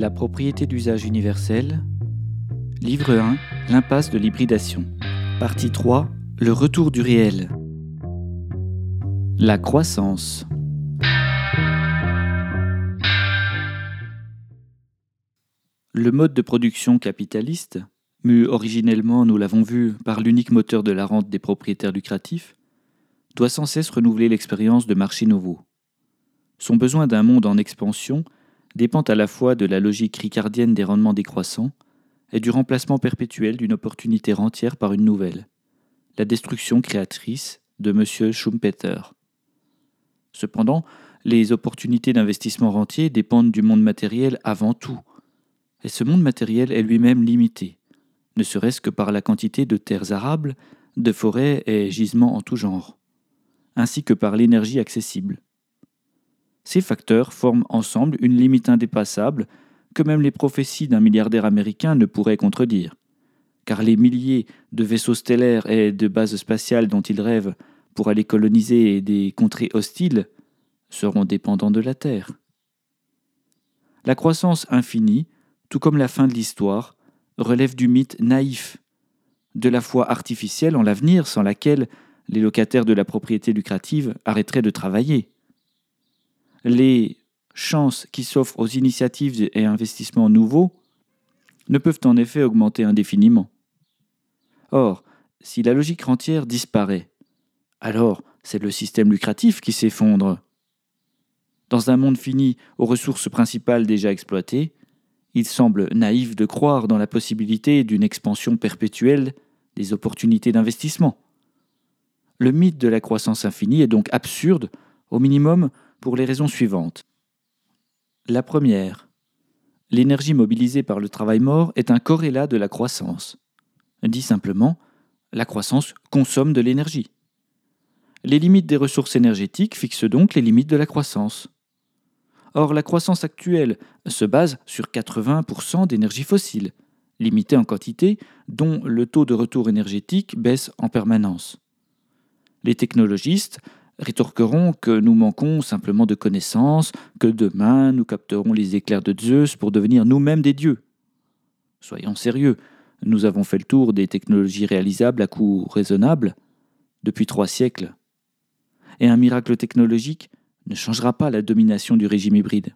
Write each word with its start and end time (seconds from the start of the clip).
La 0.00 0.08
propriété 0.08 0.66
d'usage 0.66 1.04
universel. 1.04 1.84
Livre 2.80 3.12
1. 3.12 3.36
L'impasse 3.68 4.08
de 4.08 4.16
l'hybridation. 4.16 4.86
Partie 5.38 5.70
3. 5.70 6.08
Le 6.38 6.54
retour 6.54 6.90
du 6.90 7.02
réel. 7.02 7.50
La 9.36 9.58
croissance. 9.58 10.46
Le 15.92 16.10
mode 16.10 16.32
de 16.32 16.40
production 16.40 16.98
capitaliste, 16.98 17.78
mu 18.24 18.46
originellement, 18.46 19.26
nous 19.26 19.36
l'avons 19.36 19.60
vu, 19.60 19.92
par 20.06 20.20
l'unique 20.20 20.50
moteur 20.50 20.82
de 20.82 20.92
la 20.92 21.04
rente 21.04 21.28
des 21.28 21.38
propriétaires 21.38 21.92
lucratifs, 21.92 22.56
doit 23.36 23.50
sans 23.50 23.66
cesse 23.66 23.90
renouveler 23.90 24.30
l'expérience 24.30 24.86
de 24.86 24.94
marchés 24.94 25.26
nouveaux. 25.26 25.60
Son 26.58 26.76
besoin 26.76 27.06
d'un 27.06 27.22
monde 27.22 27.44
en 27.44 27.58
expansion 27.58 28.24
dépend 28.74 29.02
à 29.02 29.14
la 29.14 29.26
fois 29.26 29.54
de 29.54 29.66
la 29.66 29.80
logique 29.80 30.16
ricardienne 30.16 30.74
des 30.74 30.84
rendements 30.84 31.14
décroissants 31.14 31.70
et 32.32 32.40
du 32.40 32.50
remplacement 32.50 32.98
perpétuel 32.98 33.56
d'une 33.56 33.72
opportunité 33.72 34.32
rentière 34.32 34.76
par 34.76 34.92
une 34.92 35.04
nouvelle, 35.04 35.48
la 36.18 36.24
destruction 36.24 36.80
créatrice 36.80 37.60
de 37.80 37.90
M. 37.90 38.32
Schumpeter. 38.32 39.00
Cependant, 40.32 40.84
les 41.24 41.52
opportunités 41.52 42.12
d'investissement 42.12 42.70
rentier 42.70 43.10
dépendent 43.10 43.50
du 43.50 43.62
monde 43.62 43.82
matériel 43.82 44.38
avant 44.44 44.74
tout, 44.74 45.00
et 45.82 45.88
ce 45.88 46.04
monde 46.04 46.22
matériel 46.22 46.72
est 46.72 46.82
lui-même 46.82 47.24
limité, 47.24 47.78
ne 48.36 48.42
serait-ce 48.42 48.80
que 48.80 48.90
par 48.90 49.12
la 49.12 49.22
quantité 49.22 49.66
de 49.66 49.76
terres 49.76 50.12
arables, 50.12 50.54
de 50.96 51.12
forêts 51.12 51.62
et 51.66 51.90
gisements 51.90 52.36
en 52.36 52.40
tout 52.40 52.56
genre, 52.56 52.98
ainsi 53.76 54.02
que 54.04 54.14
par 54.14 54.36
l'énergie 54.36 54.80
accessible. 54.80 55.40
Ces 56.64 56.80
facteurs 56.80 57.32
forment 57.32 57.64
ensemble 57.68 58.16
une 58.20 58.36
limite 58.36 58.68
indépassable 58.68 59.46
que 59.94 60.02
même 60.02 60.20
les 60.20 60.30
prophéties 60.30 60.88
d'un 60.88 61.00
milliardaire 61.00 61.44
américain 61.44 61.94
ne 61.94 62.06
pourraient 62.06 62.36
contredire. 62.36 62.94
Car 63.64 63.82
les 63.82 63.96
milliers 63.96 64.46
de 64.72 64.84
vaisseaux 64.84 65.14
stellaires 65.14 65.68
et 65.68 65.92
de 65.92 66.08
bases 66.08 66.36
spatiales 66.36 66.88
dont 66.88 67.00
il 67.00 67.20
rêve 67.20 67.54
pour 67.94 68.08
aller 68.08 68.24
coloniser 68.24 69.00
des 69.00 69.32
contrées 69.32 69.70
hostiles 69.74 70.28
seront 70.90 71.24
dépendants 71.24 71.70
de 71.70 71.80
la 71.80 71.94
Terre. 71.94 72.32
La 74.04 74.14
croissance 74.14 74.66
infinie, 74.70 75.26
tout 75.68 75.78
comme 75.78 75.98
la 75.98 76.08
fin 76.08 76.26
de 76.26 76.34
l'histoire, 76.34 76.96
relève 77.36 77.74
du 77.74 77.88
mythe 77.88 78.18
naïf, 78.20 78.78
de 79.54 79.68
la 79.68 79.80
foi 79.80 80.10
artificielle 80.10 80.76
en 80.76 80.82
l'avenir 80.82 81.26
sans 81.26 81.42
laquelle 81.42 81.88
les 82.28 82.40
locataires 82.40 82.84
de 82.84 82.92
la 82.92 83.04
propriété 83.04 83.52
lucrative 83.52 84.14
arrêteraient 84.24 84.62
de 84.62 84.70
travailler. 84.70 85.30
Les 86.64 87.18
chances 87.54 88.06
qui 88.12 88.24
s'offrent 88.24 88.58
aux 88.58 88.66
initiatives 88.66 89.48
et 89.52 89.64
investissements 89.64 90.28
nouveaux 90.28 90.72
ne 91.68 91.78
peuvent 91.78 92.00
en 92.04 92.16
effet 92.16 92.42
augmenter 92.42 92.84
indéfiniment. 92.84 93.50
Or, 94.72 95.02
si 95.40 95.62
la 95.62 95.74
logique 95.74 96.02
rentière 96.02 96.46
disparaît, 96.46 97.10
alors 97.80 98.22
c'est 98.42 98.62
le 98.62 98.70
système 98.70 99.10
lucratif 99.10 99.60
qui 99.60 99.72
s'effondre. 99.72 100.40
Dans 101.70 101.90
un 101.90 101.96
monde 101.96 102.18
fini 102.18 102.56
aux 102.78 102.86
ressources 102.86 103.28
principales 103.28 103.86
déjà 103.86 104.10
exploitées, 104.10 104.72
il 105.34 105.46
semble 105.46 105.88
naïf 105.94 106.34
de 106.34 106.46
croire 106.46 106.88
dans 106.88 106.98
la 106.98 107.06
possibilité 107.06 107.84
d'une 107.84 108.02
expansion 108.02 108.56
perpétuelle 108.56 109.32
des 109.76 109.92
opportunités 109.92 110.52
d'investissement. 110.52 111.16
Le 112.38 112.50
mythe 112.52 112.78
de 112.78 112.88
la 112.88 113.00
croissance 113.00 113.44
infinie 113.44 113.82
est 113.82 113.86
donc 113.86 114.08
absurde, 114.12 114.70
au 115.10 115.20
minimum 115.20 115.70
pour 116.00 116.16
les 116.16 116.24
raisons 116.24 116.48
suivantes. 116.48 117.04
La 118.26 118.42
première, 118.42 119.08
l'énergie 119.90 120.34
mobilisée 120.34 120.82
par 120.82 121.00
le 121.00 121.08
travail 121.08 121.40
mort 121.40 121.72
est 121.76 121.90
un 121.90 121.98
corrélat 121.98 122.46
de 122.46 122.56
la 122.56 122.68
croissance. 122.68 123.36
Dit 124.02 124.22
simplement, 124.22 124.78
la 125.32 125.44
croissance 125.44 125.94
consomme 126.10 126.52
de 126.52 126.60
l'énergie. 126.60 127.10
Les 128.24 128.38
limites 128.38 128.66
des 128.66 128.76
ressources 128.76 129.16
énergétiques 129.16 129.76
fixent 129.76 130.04
donc 130.04 130.34
les 130.34 130.42
limites 130.42 130.68
de 130.68 130.76
la 130.76 130.86
croissance. 130.86 131.48
Or, 132.54 132.74
la 132.74 132.82
croissance 132.82 133.24
actuelle 133.24 133.78
se 134.06 134.24
base 134.24 134.58
sur 134.66 134.86
80% 134.86 135.86
d'énergie 135.86 136.24
fossile, 136.24 136.72
limitée 137.20 137.56
en 137.56 137.64
quantité, 137.64 138.18
dont 138.48 138.82
le 138.84 139.06
taux 139.06 139.24
de 139.24 139.34
retour 139.34 139.68
énergétique 139.68 140.36
baisse 140.36 140.70
en 140.78 140.88
permanence. 140.88 141.58
Les 142.64 142.74
technologistes 142.74 143.60
rétorqueront 144.00 144.72
que 144.72 144.98
nous 144.98 145.14
manquons 145.14 145.60
simplement 145.60 146.06
de 146.06 146.14
connaissances, 146.14 146.92
que 147.20 147.26
demain 147.26 147.92
nous 147.92 148.04
capterons 148.04 148.52
les 148.52 148.74
éclairs 148.74 149.02
de 149.02 149.14
Zeus 149.18 149.56
pour 149.56 149.70
devenir 149.70 150.04
nous-mêmes 150.04 150.42
des 150.42 150.54
dieux. 150.54 150.82
Soyons 151.80 152.14
sérieux, 152.14 152.56
nous 153.04 153.24
avons 153.24 153.44
fait 153.44 153.58
le 153.58 153.64
tour 153.64 153.92
des 153.92 154.08
technologies 154.08 154.66
réalisables 154.66 155.22
à 155.22 155.26
coût 155.26 155.66
raisonnable 155.70 156.34
depuis 157.02 157.26
trois 157.26 157.46
siècles. 157.46 157.94
Et 158.98 159.08
un 159.08 159.16
miracle 159.16 159.56
technologique 159.56 160.30
ne 160.66 160.74
changera 160.74 161.12
pas 161.12 161.30
la 161.30 161.42
domination 161.42 161.96
du 161.96 162.06
régime 162.06 162.36
hybride. 162.36 162.74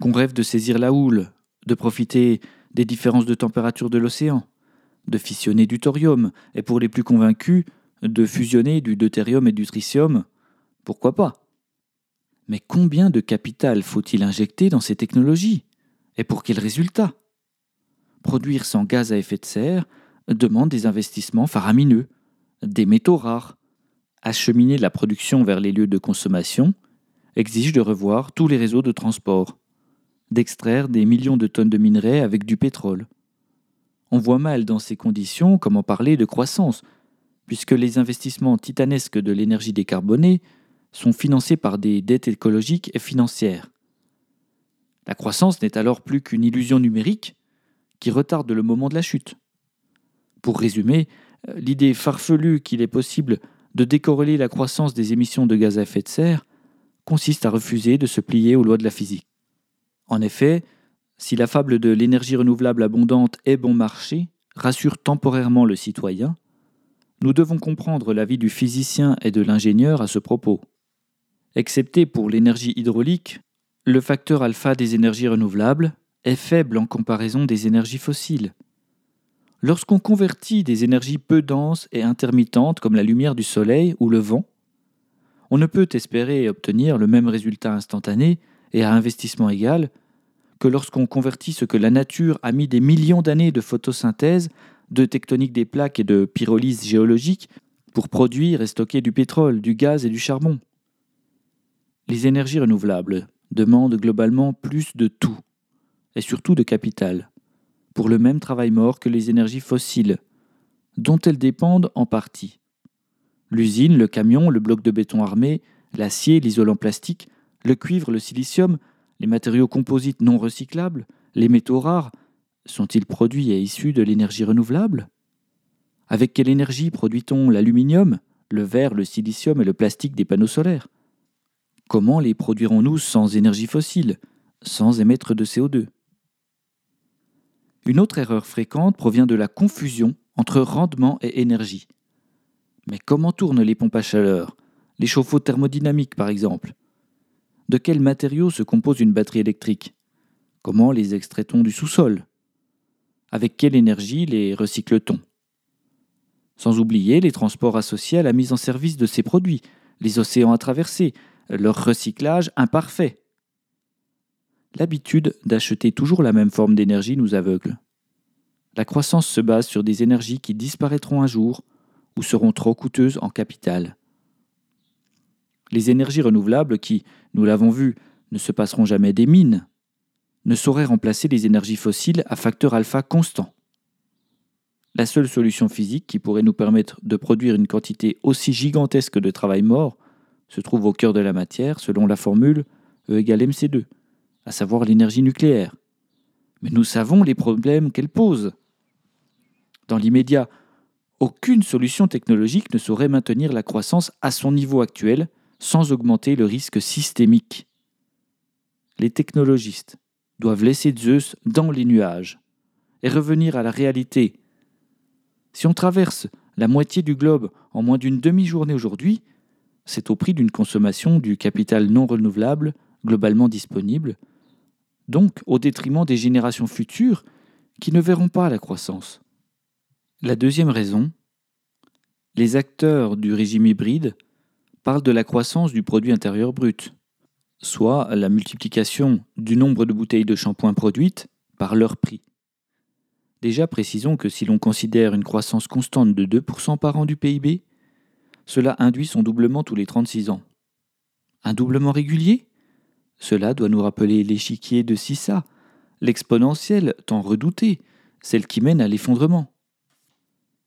Qu'on 0.00 0.12
rêve 0.12 0.34
de 0.34 0.42
saisir 0.42 0.78
la 0.78 0.92
houle, 0.92 1.30
de 1.66 1.74
profiter 1.74 2.40
des 2.74 2.84
différences 2.84 3.26
de 3.26 3.34
température 3.34 3.88
de 3.88 3.98
l'océan, 3.98 4.46
de 5.08 5.18
fissionner 5.18 5.66
du 5.66 5.78
thorium, 5.78 6.32
et 6.54 6.62
pour 6.62 6.80
les 6.80 6.88
plus 6.88 7.04
convaincus, 7.04 7.64
de 8.04 8.26
fusionner 8.26 8.80
du 8.80 8.96
deutérium 8.96 9.48
et 9.48 9.52
du 9.52 9.66
tritium, 9.66 10.24
pourquoi 10.84 11.14
pas? 11.14 11.44
Mais 12.48 12.60
combien 12.60 13.08
de 13.08 13.20
capital 13.20 13.82
faut-il 13.82 14.22
injecter 14.22 14.68
dans 14.68 14.80
ces 14.80 14.96
technologies? 14.96 15.64
Et 16.18 16.24
pour 16.24 16.42
quels 16.42 16.58
résultats 16.58 17.14
Produire 18.22 18.64
sans 18.64 18.84
gaz 18.84 19.12
à 19.12 19.16
effet 19.16 19.38
de 19.38 19.46
serre 19.46 19.86
demande 20.28 20.68
des 20.68 20.86
investissements 20.86 21.46
faramineux, 21.46 22.08
des 22.62 22.86
métaux 22.86 23.16
rares. 23.16 23.56
Acheminer 24.22 24.78
la 24.78 24.90
production 24.90 25.44
vers 25.44 25.60
les 25.60 25.72
lieux 25.72 25.86
de 25.86 25.98
consommation 25.98 26.74
exige 27.36 27.72
de 27.72 27.80
revoir 27.80 28.32
tous 28.32 28.48
les 28.48 28.56
réseaux 28.56 28.82
de 28.82 28.92
transport, 28.92 29.58
d'extraire 30.30 30.88
des 30.88 31.04
millions 31.04 31.36
de 31.36 31.46
tonnes 31.46 31.68
de 31.68 31.78
minerais 31.78 32.20
avec 32.20 32.44
du 32.44 32.56
pétrole. 32.56 33.06
On 34.10 34.18
voit 34.18 34.38
mal 34.38 34.64
dans 34.64 34.78
ces 34.78 34.96
conditions 34.96 35.58
comment 35.58 35.82
parler 35.82 36.16
de 36.16 36.24
croissance, 36.24 36.82
puisque 37.46 37.72
les 37.72 37.98
investissements 37.98 38.56
titanesques 38.58 39.18
de 39.18 39.32
l'énergie 39.32 39.72
décarbonée 39.72 40.40
sont 40.92 41.12
financés 41.12 41.56
par 41.56 41.78
des 41.78 42.02
dettes 42.02 42.28
écologiques 42.28 42.90
et 42.94 42.98
financières. 42.98 43.70
La 45.06 45.14
croissance 45.14 45.60
n'est 45.60 45.76
alors 45.76 46.00
plus 46.00 46.22
qu'une 46.22 46.44
illusion 46.44 46.78
numérique 46.78 47.36
qui 48.00 48.10
retarde 48.10 48.50
le 48.50 48.62
moment 48.62 48.88
de 48.88 48.94
la 48.94 49.02
chute. 49.02 49.34
Pour 50.40 50.58
résumer, 50.58 51.08
euh, 51.48 51.54
l'idée 51.58 51.94
farfelue 51.94 52.60
qu'il 52.60 52.80
est 52.80 52.86
possible 52.86 53.40
de 53.74 53.84
décorréler 53.84 54.36
la 54.36 54.48
croissance 54.48 54.94
des 54.94 55.12
émissions 55.12 55.46
de 55.46 55.56
gaz 55.56 55.78
à 55.78 55.82
effet 55.82 56.02
de 56.02 56.08
serre 56.08 56.46
consiste 57.04 57.44
à 57.44 57.50
refuser 57.50 57.98
de 57.98 58.06
se 58.06 58.20
plier 58.20 58.56
aux 58.56 58.62
lois 58.62 58.78
de 58.78 58.84
la 58.84 58.90
physique. 58.90 59.26
En 60.06 60.20
effet, 60.20 60.64
si 61.18 61.36
la 61.36 61.46
fable 61.46 61.78
de 61.78 61.90
l'énergie 61.90 62.36
renouvelable 62.36 62.82
abondante 62.82 63.38
est 63.44 63.56
bon 63.56 63.74
marché, 63.74 64.28
rassure 64.54 64.98
temporairement 64.98 65.64
le 65.64 65.76
citoyen, 65.76 66.36
nous 67.24 67.32
devons 67.32 67.58
comprendre 67.58 68.12
l'avis 68.12 68.36
du 68.36 68.50
physicien 68.50 69.16
et 69.22 69.30
de 69.30 69.40
l'ingénieur 69.40 70.02
à 70.02 70.06
ce 70.06 70.18
propos. 70.18 70.60
Excepté 71.56 72.04
pour 72.04 72.28
l'énergie 72.28 72.74
hydraulique, 72.76 73.40
le 73.86 74.02
facteur 74.02 74.42
alpha 74.42 74.74
des 74.74 74.94
énergies 74.94 75.28
renouvelables 75.28 75.94
est 76.24 76.36
faible 76.36 76.76
en 76.76 76.84
comparaison 76.84 77.46
des 77.46 77.66
énergies 77.66 77.96
fossiles. 77.96 78.52
Lorsqu'on 79.62 79.98
convertit 79.98 80.64
des 80.64 80.84
énergies 80.84 81.16
peu 81.16 81.40
denses 81.40 81.88
et 81.92 82.02
intermittentes 82.02 82.80
comme 82.80 82.94
la 82.94 83.02
lumière 83.02 83.34
du 83.34 83.42
soleil 83.42 83.94
ou 84.00 84.10
le 84.10 84.18
vent, 84.18 84.44
on 85.50 85.56
ne 85.56 85.64
peut 85.64 85.88
espérer 85.94 86.50
obtenir 86.50 86.98
le 86.98 87.06
même 87.06 87.28
résultat 87.28 87.72
instantané 87.72 88.38
et 88.74 88.84
à 88.84 88.92
investissement 88.92 89.48
égal 89.48 89.88
que 90.60 90.68
lorsqu'on 90.68 91.06
convertit 91.06 91.54
ce 91.54 91.64
que 91.64 91.78
la 91.78 91.90
nature 91.90 92.38
a 92.42 92.52
mis 92.52 92.68
des 92.68 92.80
millions 92.80 93.22
d'années 93.22 93.50
de 93.50 93.62
photosynthèse 93.62 94.50
de 94.90 95.04
tectonique 95.04 95.52
des 95.52 95.64
plaques 95.64 96.00
et 96.00 96.04
de 96.04 96.24
pyrolyse 96.24 96.84
géologique 96.84 97.48
pour 97.92 98.08
produire 98.08 98.60
et 98.60 98.66
stocker 98.66 99.00
du 99.00 99.12
pétrole, 99.12 99.60
du 99.60 99.74
gaz 99.74 100.04
et 100.04 100.10
du 100.10 100.18
charbon. 100.18 100.60
Les 102.08 102.26
énergies 102.26 102.60
renouvelables 102.60 103.28
demandent 103.50 103.96
globalement 103.96 104.52
plus 104.52 104.96
de 104.96 105.08
tout, 105.08 105.38
et 106.16 106.20
surtout 106.20 106.54
de 106.54 106.62
capital, 106.62 107.30
pour 107.94 108.08
le 108.08 108.18
même 108.18 108.40
travail 108.40 108.70
mort 108.70 108.98
que 108.98 109.08
les 109.08 109.30
énergies 109.30 109.60
fossiles, 109.60 110.18
dont 110.96 111.18
elles 111.18 111.38
dépendent 111.38 111.90
en 111.94 112.06
partie. 112.06 112.58
L'usine, 113.50 113.96
le 113.96 114.08
camion, 114.08 114.50
le 114.50 114.60
bloc 114.60 114.82
de 114.82 114.90
béton 114.90 115.22
armé, 115.22 115.62
l'acier, 115.96 116.40
l'isolant 116.40 116.76
plastique, 116.76 117.28
le 117.64 117.74
cuivre, 117.74 118.10
le 118.10 118.18
silicium, 118.18 118.78
les 119.20 119.26
matériaux 119.26 119.68
composites 119.68 120.20
non 120.20 120.38
recyclables, 120.38 121.06
les 121.34 121.48
métaux 121.48 121.80
rares, 121.80 122.12
sont-ils 122.66 123.06
produits 123.06 123.50
et 123.50 123.60
issus 123.60 123.92
de 123.92 124.02
l'énergie 124.02 124.44
renouvelable? 124.44 125.08
Avec 126.08 126.32
quelle 126.32 126.48
énergie 126.48 126.90
produit-on 126.90 127.50
l'aluminium, 127.50 128.18
le 128.50 128.62
verre, 128.62 128.94
le 128.94 129.04
silicium 129.04 129.60
et 129.60 129.64
le 129.64 129.72
plastique 129.72 130.14
des 130.14 130.24
panneaux 130.24 130.46
solaires? 130.46 130.88
Comment 131.88 132.20
les 132.20 132.34
produirons-nous 132.34 132.98
sans 132.98 133.36
énergie 133.36 133.66
fossile, 133.66 134.18
sans 134.62 135.00
émettre 135.00 135.34
de 135.34 135.44
CO2 135.44 135.86
Une 137.86 138.00
autre 138.00 138.18
erreur 138.18 138.46
fréquente 138.46 138.96
provient 138.96 139.26
de 139.26 139.34
la 139.34 139.48
confusion 139.48 140.14
entre 140.36 140.60
rendement 140.60 141.18
et 141.20 141.40
énergie. 141.40 141.86
Mais 142.90 142.98
comment 142.98 143.32
tournent 143.32 143.62
les 143.62 143.74
pompes 143.74 143.96
à 143.96 144.02
chaleur 144.02 144.56
Les 144.98 145.06
chauffe-eau 145.06 145.38
thermodynamiques 145.38 146.16
par 146.16 146.28
exemple? 146.28 146.74
De 147.68 147.78
quels 147.78 148.00
matériaux 148.00 148.50
se 148.50 148.62
compose 148.62 149.00
une 149.00 149.12
batterie 149.12 149.40
électrique? 149.40 149.94
Comment 150.62 150.92
les 150.92 151.14
extrait-on 151.14 151.62
du 151.62 151.70
sous-sol? 151.70 152.26
Avec 153.34 153.56
quelle 153.56 153.74
énergie 153.74 154.26
les 154.26 154.54
recycle-t-on? 154.54 155.18
Sans 156.56 156.78
oublier 156.78 157.20
les 157.20 157.32
transports 157.32 157.76
associés 157.76 158.18
à 158.18 158.22
la 158.22 158.32
mise 158.32 158.52
en 158.52 158.56
service 158.56 158.96
de 158.96 159.06
ces 159.06 159.24
produits, 159.24 159.60
les 160.00 160.20
océans 160.20 160.52
à 160.52 160.58
traverser, 160.58 161.14
leur 161.48 161.84
recyclage 161.84 162.52
imparfait. 162.54 163.24
L'habitude 164.76 165.34
d'acheter 165.44 165.90
toujours 165.90 166.22
la 166.22 166.32
même 166.32 166.52
forme 166.52 166.76
d'énergie 166.76 167.16
nous 167.16 167.34
aveugle. 167.34 167.80
La 168.76 168.84
croissance 168.84 169.26
se 169.26 169.40
base 169.40 169.66
sur 169.66 169.82
des 169.82 170.04
énergies 170.04 170.38
qui 170.38 170.54
disparaîtront 170.54 171.20
un 171.20 171.26
jour 171.26 171.64
ou 172.16 172.22
seront 172.22 172.52
trop 172.52 172.76
coûteuses 172.76 173.18
en 173.20 173.30
capital. 173.30 173.96
Les 175.72 175.90
énergies 175.90 176.22
renouvelables 176.22 176.78
qui, 176.78 177.02
nous 177.34 177.44
l'avons 177.44 177.70
vu, 177.70 177.96
ne 178.30 178.38
se 178.38 178.52
passeront 178.52 178.84
jamais 178.84 179.12
des 179.12 179.26
mines, 179.26 179.66
ne 180.44 180.54
sauraient 180.54 180.84
remplacer 180.84 181.28
les 181.28 181.46
énergies 181.46 181.76
fossiles 181.76 182.22
à 182.26 182.36
facteur 182.36 182.74
alpha 182.74 183.02
constant. 183.02 183.54
La 184.94 185.06
seule 185.06 185.28
solution 185.28 185.68
physique 185.68 186.06
qui 186.06 186.18
pourrait 186.18 186.42
nous 186.42 186.52
permettre 186.52 187.00
de 187.02 187.16
produire 187.16 187.54
une 187.54 187.66
quantité 187.66 188.18
aussi 188.22 188.52
gigantesque 188.52 189.18
de 189.18 189.30
travail 189.30 189.62
mort 189.62 189.96
se 190.48 190.60
trouve 190.60 190.84
au 190.84 190.92
cœur 190.92 191.12
de 191.12 191.20
la 191.20 191.32
matière 191.32 191.80
selon 191.80 192.06
la 192.06 192.16
formule 192.16 192.64
E 193.10 193.18
égale 193.18 193.42
mc2, 193.42 193.84
à 194.46 194.52
savoir 194.52 194.84
l'énergie 194.84 195.22
nucléaire. 195.22 195.74
Mais 196.62 196.70
nous 196.70 196.84
savons 196.84 197.22
les 197.22 197.34
problèmes 197.34 197.90
qu'elle 197.90 198.08
pose. 198.08 198.52
Dans 199.88 199.98
l'immédiat, 199.98 200.48
aucune 201.20 201.62
solution 201.62 202.08
technologique 202.08 202.72
ne 202.72 202.78
saurait 202.78 203.08
maintenir 203.08 203.52
la 203.52 203.62
croissance 203.62 204.12
à 204.22 204.30
son 204.30 204.52
niveau 204.52 204.80
actuel 204.80 205.28
sans 205.58 205.92
augmenter 205.92 206.36
le 206.36 206.44
risque 206.44 206.80
systémique. 206.80 207.66
Les 208.98 209.10
technologistes 209.10 209.96
doivent 210.38 210.64
laisser 210.64 210.94
Zeus 210.96 211.36
dans 211.46 211.70
les 211.70 211.84
nuages 211.84 212.38
et 213.02 213.08
revenir 213.08 213.56
à 213.56 213.62
la 213.62 213.70
réalité. 213.70 214.34
Si 215.52 215.66
on 215.66 215.74
traverse 215.74 216.26
la 216.56 216.68
moitié 216.68 217.02
du 217.02 217.14
globe 217.14 217.50
en 217.72 217.82
moins 217.82 217.98
d'une 217.98 218.20
demi-journée 218.20 218.74
aujourd'hui, 218.74 219.22
c'est 219.84 220.10
au 220.10 220.16
prix 220.16 220.34
d'une 220.34 220.50
consommation 220.50 221.18
du 221.18 221.36
capital 221.36 221.86
non 221.86 222.06
renouvelable 222.06 222.74
globalement 223.04 223.48
disponible, 223.48 224.16
donc 225.08 225.40
au 225.46 225.58
détriment 225.58 226.04
des 226.04 226.16
générations 226.16 226.66
futures 226.66 227.24
qui 227.80 227.92
ne 227.92 228.00
verront 228.00 228.28
pas 228.28 228.48
la 228.48 228.58
croissance. 228.58 229.20
La 230.22 230.36
deuxième 230.36 230.70
raison, 230.70 231.10
les 232.34 232.56
acteurs 232.56 233.16
du 233.16 233.34
régime 233.34 233.66
hybride 233.66 234.14
parlent 234.82 235.02
de 235.02 235.12
la 235.12 235.24
croissance 235.24 235.72
du 235.72 235.82
produit 235.82 236.12
intérieur 236.12 236.52
brut, 236.52 236.94
soit 237.58 238.14
la 238.14 238.28
multiplication 238.28 239.24
du 239.36 239.56
nombre 239.56 239.84
de 239.84 239.92
bouteilles 239.92 240.24
de 240.24 240.34
shampoing 240.34 240.74
produites 240.74 241.28
par 241.58 241.74
leur 241.74 241.96
prix. 241.96 242.22
Déjà 243.42 243.66
précisons 243.66 244.16
que 244.16 244.28
si 244.28 244.44
l'on 244.44 244.58
considère 244.58 245.14
une 245.14 245.24
croissance 245.24 245.68
constante 245.68 246.14
de 246.14 246.24
2% 246.24 246.78
par 246.78 246.96
an 246.96 247.04
du 247.04 247.16
PIB, 247.16 247.62
cela 248.46 248.76
induit 248.78 249.06
son 249.06 249.22
doublement 249.22 249.62
tous 249.62 249.74
les 249.74 249.86
36 249.86 250.30
ans. 250.30 250.42
Un 251.44 251.54
doublement 251.54 251.92
régulier? 251.92 252.46
Cela 253.18 253.54
doit 253.54 253.68
nous 253.68 253.82
rappeler 253.82 254.24
l'échiquier 254.24 254.82
de 254.82 254.94
Sissa, 254.94 255.44
l'exponentielle 256.00 256.94
tant 257.06 257.20
redoutée, 257.20 257.80
celle 258.22 258.46
qui 258.46 258.60
mène 258.60 258.80
à 258.80 258.88
l'effondrement. 258.88 259.52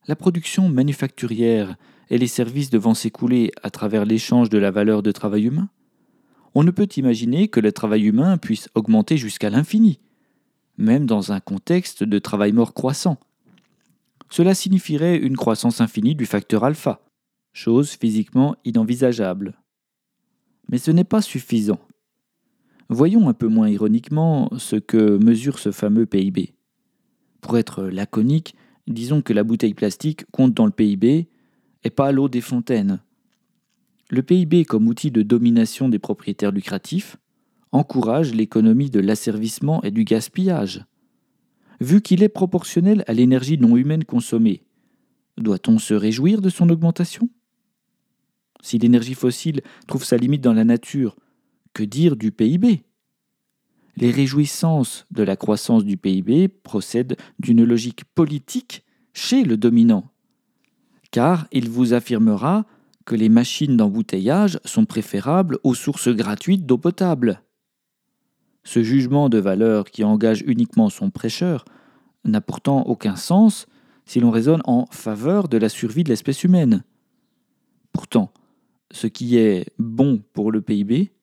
La 0.08 0.16
production 0.16 0.70
manufacturière 0.70 1.76
et 2.10 2.18
les 2.18 2.28
services 2.28 2.70
devant 2.70 2.94
s'écouler 2.94 3.52
à 3.64 3.70
travers 3.70 4.06
l'échange 4.06 4.50
de 4.50 4.58
la 4.58 4.72
valeur 4.72 5.04
de 5.04 5.12
travail 5.12 5.46
humain? 5.46 5.70
On 6.60 6.64
ne 6.64 6.72
peut 6.72 6.88
imaginer 6.98 7.50
que 7.50 7.60
le 7.60 7.72
travail 7.72 8.06
humain 8.08 8.40
puisse 8.40 8.68
augmenter 8.74 9.16
jusqu'à 9.16 9.52
l'infini, 9.52 10.00
même 10.80 11.06
dans 11.06 11.32
un 11.32 11.40
contexte 11.40 12.04
de 12.04 12.18
travail 12.18 12.52
mort 12.52 12.74
croissant. 12.74 13.20
Cela 14.32 14.56
signifierait 14.56 15.18
une 15.18 15.38
croissance 15.38 15.82
infinie 15.82 16.16
du 16.16 16.26
facteur 16.26 16.64
alpha, 16.64 17.00
chose 17.54 17.92
physiquement 17.92 18.56
inenvisageable. 18.66 19.54
Mais 20.68 20.80
ce 20.80 20.90
n'est 20.90 21.04
pas 21.04 21.22
suffisant. 21.22 21.80
Voyons 22.90 23.30
un 23.30 23.36
peu 23.36 23.48
moins 23.48 23.70
ironiquement 23.70 24.50
ce 24.58 24.78
que 24.78 25.24
mesure 25.24 25.60
ce 25.60 25.72
fameux 25.72 26.08
PIB. 26.08 26.56
Pour 27.40 27.60
être 27.60 27.84
laconique, 27.84 28.56
disons 28.88 29.22
que 29.22 29.34
la 29.34 29.44
bouteille 29.44 29.76
plastique 29.76 30.26
compte 30.32 30.56
dans 30.56 30.66
le 30.66 30.72
PIB 30.72 31.30
et 31.84 31.90
pas 31.92 32.12
l'eau 32.12 32.30
des 32.30 32.42
fontaines. 32.42 33.00
Le 34.10 34.24
PIB 34.24 34.64
comme 34.64 34.88
outil 34.88 35.12
de 35.12 35.22
domination 35.22 35.90
des 35.90 36.00
propriétaires 36.00 36.52
lucratifs 36.52 37.18
encourage 37.74 38.34
l'économie 38.34 38.90
de 38.90 39.02
l'asservissement 39.02 39.84
et 39.84 39.92
du 39.92 40.06
gaspillage. 40.06 40.86
Vu 41.82 42.02
qu'il 42.02 42.24
est 42.24 42.30
proportionnel 42.30 43.04
à 43.08 43.14
l'énergie 43.14 43.58
non 43.58 43.76
humaine 43.76 44.06
consommée, 44.06 44.64
doit-on 45.38 45.78
se 45.78 45.94
réjouir 45.94 46.42
de 46.42 46.50
son 46.50 46.70
augmentation? 46.70 47.30
Si 48.62 48.78
l'énergie 48.78 49.14
fossile 49.14 49.62
trouve 49.88 50.04
sa 50.04 50.18
limite 50.18 50.42
dans 50.42 50.54
la 50.54 50.64
nature, 50.64 51.16
que 51.74 51.84
dire 51.84 52.16
du 52.16 52.32
PIB 52.32 52.84
Les 53.98 54.12
réjouissances 54.12 55.06
de 55.12 55.22
la 55.22 55.36
croissance 55.36 55.84
du 55.84 55.98
PIB 55.98 56.48
procèdent 56.48 57.18
d'une 57.40 57.64
logique 57.64 58.06
politique 58.06 58.84
chez 59.14 59.44
le 59.44 59.58
dominant, 59.58 60.12
car 61.12 61.48
il 61.52 61.70
vous 61.70 61.94
affirmera 61.94 62.66
que 63.08 63.16
les 63.16 63.30
machines 63.30 63.78
d'embouteillage 63.78 64.60
sont 64.66 64.86
préférables 64.86 65.60
aux 65.64 65.74
sources 65.74 66.10
gratuites 66.10 66.66
d'eau 66.66 66.78
potable. 66.78 67.42
Ce 68.66 68.84
jugement 68.84 69.30
de 69.30 69.38
valeur 69.38 69.86
qui 69.86 70.04
engage 70.04 70.44
uniquement 70.46 70.90
son 70.90 71.10
prêcheur 71.10 71.64
n'a 72.26 72.42
pourtant 72.42 72.82
aucun 72.82 73.16
sens 73.16 73.66
si 74.06 74.20
l'on 74.20 74.30
raisonne 74.30 74.62
en 74.66 74.88
faveur 74.92 75.48
de 75.48 75.58
la 75.58 75.70
survie 75.70 76.04
de 76.04 76.10
l'espèce 76.10 76.44
humaine. 76.44 76.84
Pourtant, 77.94 78.34
ce 78.92 79.08
qui 79.08 79.38
est 79.38 79.68
bon 79.80 80.22
pour 80.34 80.52
le 80.52 80.62
PIB 80.62 81.14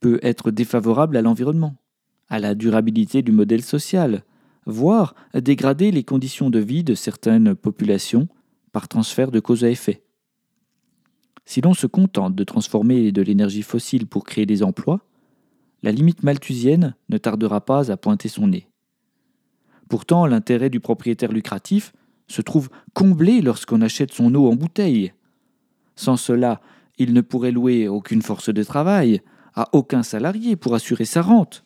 peut 0.00 0.20
être 0.22 0.50
défavorable 0.50 1.16
à 1.16 1.22
l'environnement, 1.22 1.76
à 2.28 2.38
la 2.38 2.54
durabilité 2.54 3.22
du 3.22 3.32
modèle 3.32 3.62
social, 3.62 4.22
voire 4.66 5.14
dégrader 5.32 5.92
les 5.92 6.04
conditions 6.04 6.50
de 6.50 6.58
vie 6.58 6.84
de 6.84 6.94
certaines 6.94 7.54
populations 7.54 8.28
par 8.70 8.86
transfert 8.86 9.30
de 9.30 9.40
cause 9.40 9.64
à 9.64 9.70
effet. 9.70 10.02
Si 11.44 11.60
l'on 11.60 11.74
se 11.74 11.86
contente 11.86 12.34
de 12.34 12.44
transformer 12.44 13.12
de 13.12 13.22
l'énergie 13.22 13.62
fossile 13.62 14.06
pour 14.06 14.24
créer 14.24 14.46
des 14.46 14.62
emplois, 14.62 15.00
la 15.82 15.92
limite 15.92 16.22
malthusienne 16.22 16.94
ne 17.08 17.18
tardera 17.18 17.64
pas 17.64 17.90
à 17.90 17.96
pointer 17.96 18.28
son 18.28 18.48
nez. 18.48 18.68
Pourtant, 19.88 20.26
l'intérêt 20.26 20.70
du 20.70 20.78
propriétaire 20.78 21.32
lucratif 21.32 21.92
se 22.28 22.42
trouve 22.42 22.70
comblé 22.94 23.40
lorsqu'on 23.40 23.80
achète 23.80 24.12
son 24.12 24.34
eau 24.34 24.48
en 24.48 24.54
bouteille. 24.54 25.12
Sans 25.96 26.16
cela, 26.16 26.60
il 26.98 27.12
ne 27.12 27.20
pourrait 27.20 27.50
louer 27.50 27.88
aucune 27.88 28.22
force 28.22 28.52
de 28.52 28.62
travail, 28.62 29.20
à 29.54 29.68
aucun 29.72 30.02
salarié 30.02 30.54
pour 30.54 30.74
assurer 30.74 31.04
sa 31.04 31.22
rente. 31.22 31.64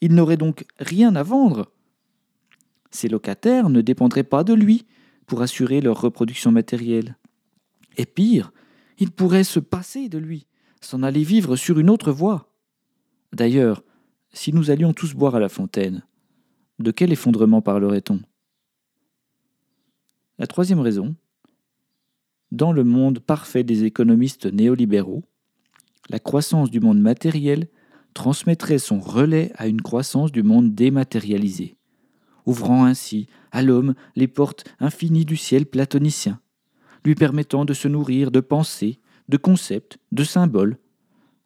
Il 0.00 0.14
n'aurait 0.14 0.36
donc 0.36 0.64
rien 0.78 1.16
à 1.16 1.22
vendre. 1.22 1.72
Ses 2.90 3.08
locataires 3.08 3.70
ne 3.70 3.80
dépendraient 3.80 4.22
pas 4.22 4.44
de 4.44 4.54
lui 4.54 4.86
pour 5.26 5.42
assurer 5.42 5.80
leur 5.80 6.00
reproduction 6.00 6.52
matérielle. 6.52 7.16
Et 7.96 8.06
pire, 8.06 8.52
il 8.98 9.10
pourrait 9.10 9.44
se 9.44 9.60
passer 9.60 10.08
de 10.08 10.18
lui, 10.18 10.46
s'en 10.80 11.02
aller 11.02 11.22
vivre 11.22 11.56
sur 11.56 11.78
une 11.78 11.90
autre 11.90 12.12
voie. 12.12 12.52
D'ailleurs, 13.32 13.82
si 14.32 14.52
nous 14.52 14.70
allions 14.70 14.92
tous 14.92 15.14
boire 15.14 15.34
à 15.34 15.40
la 15.40 15.48
fontaine, 15.48 16.02
de 16.78 16.90
quel 16.90 17.12
effondrement 17.12 17.62
parlerait-on? 17.62 18.20
La 20.38 20.46
troisième 20.46 20.80
raison, 20.80 21.16
dans 22.52 22.72
le 22.72 22.84
monde 22.84 23.18
parfait 23.18 23.64
des 23.64 23.84
économistes 23.84 24.46
néolibéraux, 24.46 25.24
la 26.08 26.18
croissance 26.18 26.70
du 26.70 26.80
monde 26.80 27.00
matériel 27.00 27.68
transmettrait 28.14 28.78
son 28.78 28.98
relais 29.00 29.52
à 29.56 29.66
une 29.66 29.82
croissance 29.82 30.32
du 30.32 30.42
monde 30.42 30.74
dématérialisé, 30.74 31.76
ouvrant 32.46 32.84
ainsi 32.84 33.26
à 33.52 33.62
l'homme 33.62 33.94
les 34.16 34.28
portes 34.28 34.64
infinies 34.80 35.24
du 35.24 35.36
ciel 35.36 35.66
platonicien, 35.66 36.40
lui 37.08 37.14
permettant 37.14 37.64
de 37.64 37.72
se 37.72 37.88
nourrir 37.88 38.30
de 38.30 38.40
pensées, 38.40 39.00
de 39.30 39.38
concepts, 39.38 39.96
de 40.12 40.24
symboles. 40.24 40.76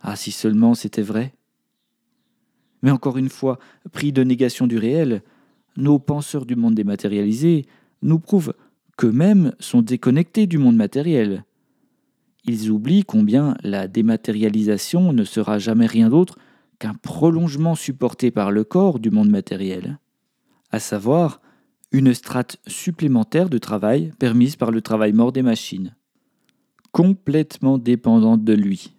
Ah, 0.00 0.16
si 0.16 0.32
seulement 0.32 0.74
c'était 0.74 1.02
vrai. 1.02 1.34
Mais 2.82 2.90
encore 2.90 3.16
une 3.16 3.28
fois, 3.28 3.60
pris 3.92 4.10
de 4.10 4.24
négation 4.24 4.66
du 4.66 4.76
réel, 4.76 5.22
nos 5.76 6.00
penseurs 6.00 6.46
du 6.46 6.56
monde 6.56 6.74
dématérialisé 6.74 7.66
nous 8.02 8.18
prouvent 8.18 8.54
qu'eux-mêmes 8.96 9.54
sont 9.60 9.82
déconnectés 9.82 10.48
du 10.48 10.58
monde 10.58 10.74
matériel. 10.74 11.44
Ils 12.44 12.72
oublient 12.72 13.04
combien 13.04 13.56
la 13.62 13.86
dématérialisation 13.86 15.12
ne 15.12 15.22
sera 15.22 15.60
jamais 15.60 15.86
rien 15.86 16.08
d'autre 16.08 16.38
qu'un 16.80 16.94
prolongement 16.94 17.76
supporté 17.76 18.32
par 18.32 18.50
le 18.50 18.64
corps 18.64 18.98
du 18.98 19.12
monde 19.12 19.30
matériel. 19.30 20.00
à 20.72 20.80
savoir 20.80 21.40
une 21.92 22.14
strate 22.14 22.56
supplémentaire 22.66 23.50
de 23.50 23.58
travail 23.58 24.12
permise 24.18 24.56
par 24.56 24.70
le 24.70 24.80
travail 24.80 25.12
mort 25.12 25.30
des 25.30 25.42
machines, 25.42 25.94
complètement 26.90 27.76
dépendante 27.76 28.44
de 28.44 28.54
lui. 28.54 28.92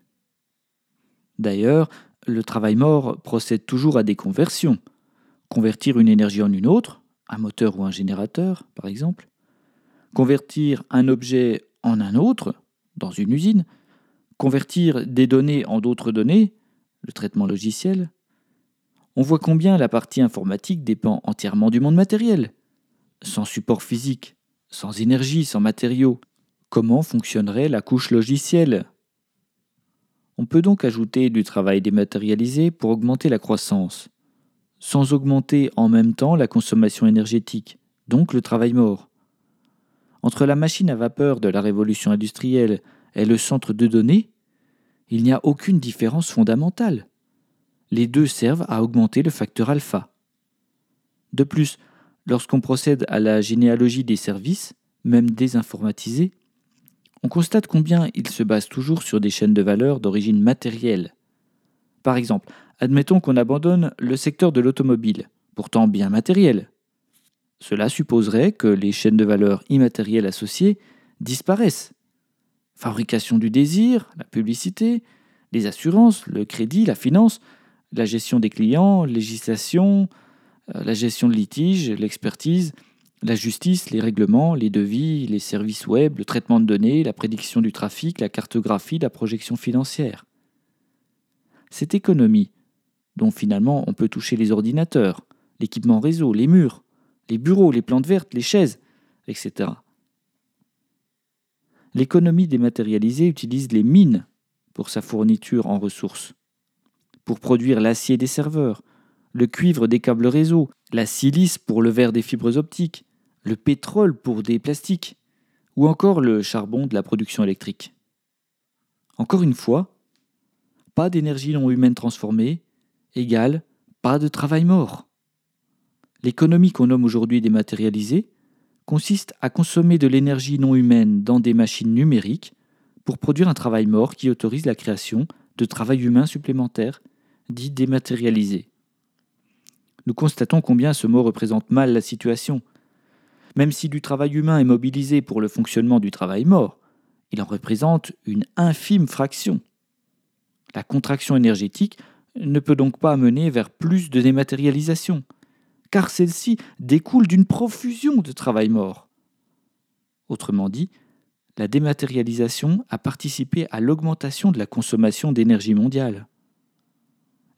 D'ailleurs, 1.40 1.90
le 2.28 2.44
travail 2.44 2.76
mort 2.76 3.20
procède 3.22 3.66
toujours 3.66 3.98
à 3.98 4.04
des 4.04 4.16
conversions. 4.16 4.78
Convertir 5.50 6.00
une 6.00 6.08
énergie 6.08 6.44
en 6.44 6.54
une 6.54 6.68
autre, 6.68 7.02
un 7.28 7.40
moteur 7.40 7.80
ou 7.80 7.84
un 7.84 7.92
générateur 7.92 8.64
par 8.76 8.86
exemple, 8.86 9.28
convertir 10.14 10.84
un 10.92 11.08
objet 11.08 11.64
en 11.82 12.00
un 12.00 12.14
autre, 12.14 12.54
dans 12.96 13.12
une 13.12 13.32
usine, 13.32 13.66
convertir 14.38 15.08
des 15.08 15.26
données 15.26 15.66
en 15.66 15.82
d'autres 15.82 16.12
données, 16.12 16.54
le 17.02 17.12
traitement 17.12 17.48
logiciel. 17.48 18.12
On 19.16 19.24
voit 19.24 19.40
combien 19.40 19.78
la 19.78 19.90
partie 19.90 20.22
informatique 20.22 20.84
dépend 20.84 21.22
entièrement 21.24 21.72
du 21.72 21.80
monde 21.80 21.96
matériel. 21.96 22.52
Sans 23.24 23.46
support 23.46 23.82
physique, 23.82 24.36
sans 24.68 25.00
énergie, 25.00 25.46
sans 25.46 25.62
matériaux, 25.62 26.20
comment 26.70 27.02
fonctionnerait 27.02 27.70
la 27.70 27.82
couche 27.82 28.12
logicielle? 28.12 28.86
On 30.38 30.46
peut 30.46 30.62
donc 30.62 30.84
ajouter 30.84 31.30
du 31.30 31.44
travail 31.44 31.80
dématérialisé 31.80 32.70
pour 32.70 32.90
augmenter 32.90 33.30
la 33.30 33.40
croissance, 33.40 34.10
sans 34.80 35.14
augmenter 35.14 35.72
en 35.78 35.88
même 35.88 36.16
temps 36.16 36.36
la 36.36 36.48
consommation 36.48 37.08
énergétique, 37.08 37.80
donc 38.10 38.34
le 38.34 38.42
travail 38.42 38.74
mort. 38.74 39.10
Entre 40.22 40.46
la 40.46 40.58
machine 40.58 40.90
à 40.90 40.96
vapeur 40.96 41.40
de 41.40 41.48
la 41.48 41.62
révolution 41.62 42.12
industrielle 42.12 42.82
et 43.16 43.26
le 43.26 43.38
centre 43.38 43.72
de 43.72 43.88
données, 43.88 44.32
il 45.10 45.24
n'y 45.24 45.32
a 45.32 45.40
aucune 45.44 45.80
différence 45.80 46.30
fondamentale. 46.30 47.08
Les 47.90 48.08
deux 48.08 48.28
servent 48.28 48.66
à 48.68 48.84
augmenter 48.84 49.24
le 49.24 49.32
facteur 49.32 49.70
alpha. 49.70 50.12
De 51.32 51.44
plus, 51.46 51.78
lorsqu'on 52.26 52.62
procède 52.62 53.06
à 53.08 53.20
la 53.20 53.42
généalogie 53.42 54.04
des 54.04 54.16
services, 54.16 54.74
même 55.04 55.30
désinformatisés, 55.30 56.32
on 57.24 57.30
constate 57.30 57.68
combien 57.68 58.10
ils 58.14 58.30
se 58.30 58.44
basent 58.44 58.68
toujours 58.68 59.02
sur 59.02 59.22
des 59.22 59.30
chaînes 59.30 59.54
de 59.54 59.62
valeur 59.62 60.00
d'origine 60.00 60.42
matérielle. 60.42 61.14
Par 62.04 62.18
exemple, 62.18 62.50
admettons 62.80 63.20
qu'on 63.22 63.38
abandonne 63.38 63.94
le 63.98 64.18
secteur 64.18 64.52
de 64.52 64.60
l'automobile, 64.60 65.30
pourtant 65.56 65.88
bien 65.88 66.10
matériel. 66.10 66.70
Cela 67.60 67.88
supposerait 67.88 68.52
que 68.52 68.68
les 68.68 68.92
chaînes 68.92 69.16
de 69.16 69.24
valeur 69.24 69.64
immatérielles 69.70 70.26
associées 70.26 70.80
disparaissent. 71.22 71.94
Fabrication 72.76 73.38
du 73.38 73.50
désir, 73.50 74.10
la 74.18 74.26
publicité, 74.26 75.04
les 75.54 75.66
assurances, 75.66 76.28
le 76.28 76.44
crédit, 76.44 76.86
la 76.86 76.96
finance, 76.96 77.40
la 77.94 78.04
gestion 78.04 78.42
des 78.42 78.50
clients, 78.50 79.06
législation, 79.06 80.10
la 80.68 80.94
gestion 80.94 81.28
de 81.28 81.34
litiges, 81.34 81.92
l'expertise, 81.92 82.74
la 83.22 83.36
justice, 83.36 83.90
les 83.90 84.02
règlements, 84.02 84.54
les 84.54 84.70
devis, 84.70 85.28
les 85.28 85.40
services 85.40 85.88
web, 85.88 86.18
le 86.18 86.26
traitement 86.26 86.60
de 86.60 86.66
données, 86.66 87.04
la 87.04 87.14
prédiction 87.14 87.62
du 87.62 87.72
trafic, 87.72 88.20
la 88.20 88.30
cartographie, 88.30 89.00
la 89.00 89.10
projection 89.10 89.56
financière. 89.56 90.26
Cette 91.70 91.96
économie, 91.96 92.52
dont 93.16 93.32
finalement 93.32 93.84
on 93.88 93.94
peut 93.94 94.10
toucher 94.10 94.36
les 94.36 94.52
ordinateurs, 94.52 95.22
l'équipement 95.60 96.00
réseau, 96.00 96.34
les 96.34 96.48
murs, 96.48 96.84
les 97.30 97.38
bureaux, 97.38 97.72
les 97.72 97.82
plantes 97.82 98.06
vertes, 98.06 98.34
les 98.34 98.42
chaises, 98.42 98.80
etc. 99.28 99.72
L'économie 101.94 102.48
dématérialisée 102.48 103.28
utilise 103.28 103.72
les 103.72 103.84
mines 103.84 104.26
pour 104.74 104.90
sa 104.90 105.02
fourniture 105.02 105.68
en 105.68 105.80
ressources, 105.80 106.34
pour 107.24 107.40
produire 107.40 107.80
l'acier 107.80 108.18
des 108.18 108.28
serveurs, 108.28 108.82
le 109.34 109.48
cuivre 109.48 109.88
des 109.88 110.00
câbles 110.00 110.28
réseau, 110.28 110.70
la 110.92 111.06
silice 111.06 111.58
pour 111.58 111.82
le 111.82 111.90
verre 111.90 112.14
des 112.14 112.22
fibres 112.22 112.58
optiques, 112.58 113.06
le 113.44 113.56
pétrole 113.56 114.16
pour 114.16 114.44
des 114.44 114.60
plastiques, 114.60 115.18
ou 115.76 115.88
encore 115.88 116.22
le 116.22 116.42
charbon 116.42 116.86
de 116.86 116.94
la 116.94 117.04
production 117.04 117.44
électrique. 117.44 117.94
Encore 119.18 119.44
une 119.44 119.56
fois, 119.56 119.96
pas 120.96 121.10
d'énergie 121.10 121.54
non 121.54 121.70
humaine 121.70 121.96
transformée 121.96 122.62
égale 123.16 123.64
pas 124.04 124.20
de 124.20 124.28
travail 124.28 124.66
mort. 124.66 125.08
L'économie 126.24 126.72
qu'on 126.72 126.88
nomme 126.88 127.06
aujourd'hui 127.06 127.42
dématérialisée 127.42 128.28
consiste 128.86 129.34
à 129.40 129.50
consommer 129.50 129.98
de 129.98 130.08
l'énergie 130.08 130.60
non 130.60 130.76
humaine 130.76 131.24
dans 131.24 131.40
des 131.40 131.54
machines 131.54 131.94
numériques 131.94 132.54
pour 133.06 133.18
produire 133.18 133.48
un 133.48 133.54
travail 133.54 133.86
mort 133.86 134.16
qui 134.16 134.30
autorise 134.30 134.66
la 134.66 134.76
création 134.76 135.26
de 135.58 135.66
travail 135.66 136.04
humain 136.04 136.26
supplémentaire, 136.26 137.02
dit 137.50 137.72
dématérialisé. 137.72 138.68
Nous 140.06 140.14
constatons 140.14 140.62
combien 140.62 140.94
ce 140.94 141.08
mot 141.08 141.24
représente 141.24 141.70
mal 141.72 141.94
la 141.94 142.02
situation. 142.02 142.62
Même 143.56 143.72
si 143.72 143.90
du 143.90 144.02
travail 144.02 144.34
humain 144.34 144.60
est 144.60 144.66
mobilisé 144.66 145.22
pour 145.22 145.40
le 145.40 145.48
fonctionnement 145.48 146.00
du 146.00 146.12
travail 146.12 146.46
mort, 146.46 146.80
il 147.32 147.42
en 147.42 147.46
représente 147.46 148.12
une 148.26 148.46
infime 148.58 149.08
fraction. 149.08 149.60
La 150.76 150.84
contraction 150.84 151.36
énergétique 151.36 151.98
ne 152.36 152.60
peut 152.60 152.76
donc 152.76 152.98
pas 152.98 153.14
amener 153.14 153.50
vers 153.50 153.70
plus 153.70 154.10
de 154.10 154.22
dématérialisation, 154.22 155.24
car 155.92 156.10
celle-ci 156.10 156.58
découle 156.80 157.28
d'une 157.28 157.46
profusion 157.46 158.18
de 158.18 158.32
travail 158.32 158.70
mort. 158.70 159.08
Autrement 160.30 160.70
dit, 160.70 160.90
la 161.58 161.68
dématérialisation 161.68 162.84
a 162.90 162.98
participé 162.98 163.68
à 163.70 163.80
l'augmentation 163.80 164.52
de 164.52 164.58
la 164.58 164.66
consommation 164.66 165.32
d'énergie 165.32 165.76
mondiale. 165.76 166.28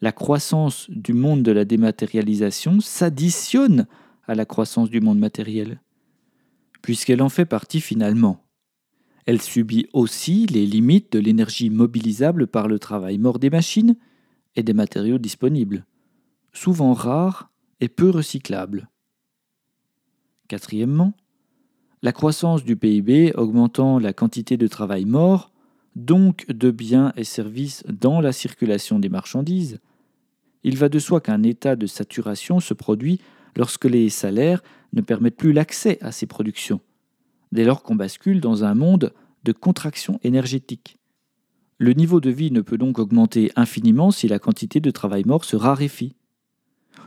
La 0.05 0.11
croissance 0.11 0.85
du 0.91 1.13
monde 1.13 1.41
de 1.41 1.51
la 1.51 1.65
dématérialisation 1.65 2.79
s'additionne 2.79 3.87
à 4.27 4.35
la 4.35 4.45
croissance 4.45 4.91
du 4.91 5.01
monde 5.01 5.17
matériel, 5.17 5.81
puisqu'elle 6.83 7.23
en 7.23 7.29
fait 7.29 7.45
partie 7.45 7.81
finalement. 7.81 8.45
Elle 9.25 9.41
subit 9.41 9.87
aussi 9.93 10.45
les 10.45 10.67
limites 10.67 11.11
de 11.11 11.17
l'énergie 11.17 11.71
mobilisable 11.71 12.45
par 12.45 12.67
le 12.67 12.77
travail 12.77 13.17
mort 13.17 13.39
des 13.39 13.49
machines 13.49 13.97
et 14.55 14.61
des 14.61 14.73
matériaux 14.73 15.17
disponibles, 15.17 15.87
souvent 16.53 16.93
rares 16.93 17.49
et 17.79 17.89
peu 17.89 18.11
recyclables. 18.11 18.87
Quatrièmement, 20.47 21.13
la 22.03 22.11
croissance 22.11 22.63
du 22.63 22.75
PIB 22.75 23.33
augmentant 23.33 23.97
la 23.97 24.13
quantité 24.13 24.55
de 24.55 24.67
travail 24.67 25.05
mort, 25.05 25.51
donc 25.95 26.45
de 26.47 26.69
biens 26.69 27.11
et 27.17 27.23
services 27.23 27.83
dans 27.87 28.21
la 28.21 28.33
circulation 28.33 28.99
des 28.99 29.09
marchandises, 29.09 29.79
il 30.65 30.77
va 30.77 30.89
de 30.89 30.97
soi 30.97 31.21
qu'un 31.21 31.43
état 31.43 31.75
de 31.75 31.85
saturation 31.85 32.59
se 32.59 32.73
produit 32.73 33.21
lorsque 33.55 33.85
les 33.85 34.09
salaires 34.09 34.63
ne 34.93 35.01
permettent 35.01 35.37
plus 35.37 35.53
l'accès 35.53 35.99
à 36.01 36.11
ces 36.11 36.25
productions, 36.25 36.81
dès 37.51 37.63
lors 37.63 37.83
qu'on 37.83 37.93
bascule 37.93 38.41
dans 38.41 38.63
un 38.63 38.73
monde 38.73 39.13
de 39.43 39.51
contraction 39.51 40.19
énergétique. 40.23 40.97
Le 41.77 41.93
niveau 41.93 42.19
de 42.19 42.31
vie 42.31 42.49
ne 42.49 42.61
peut 42.61 42.79
donc 42.79 42.97
augmenter 42.97 43.51
infiniment 43.55 44.09
si 44.09 44.27
la 44.27 44.39
quantité 44.39 44.79
de 44.79 44.89
travail 44.89 45.23
mort 45.23 45.45
se 45.45 45.55
raréfie. 45.55 46.15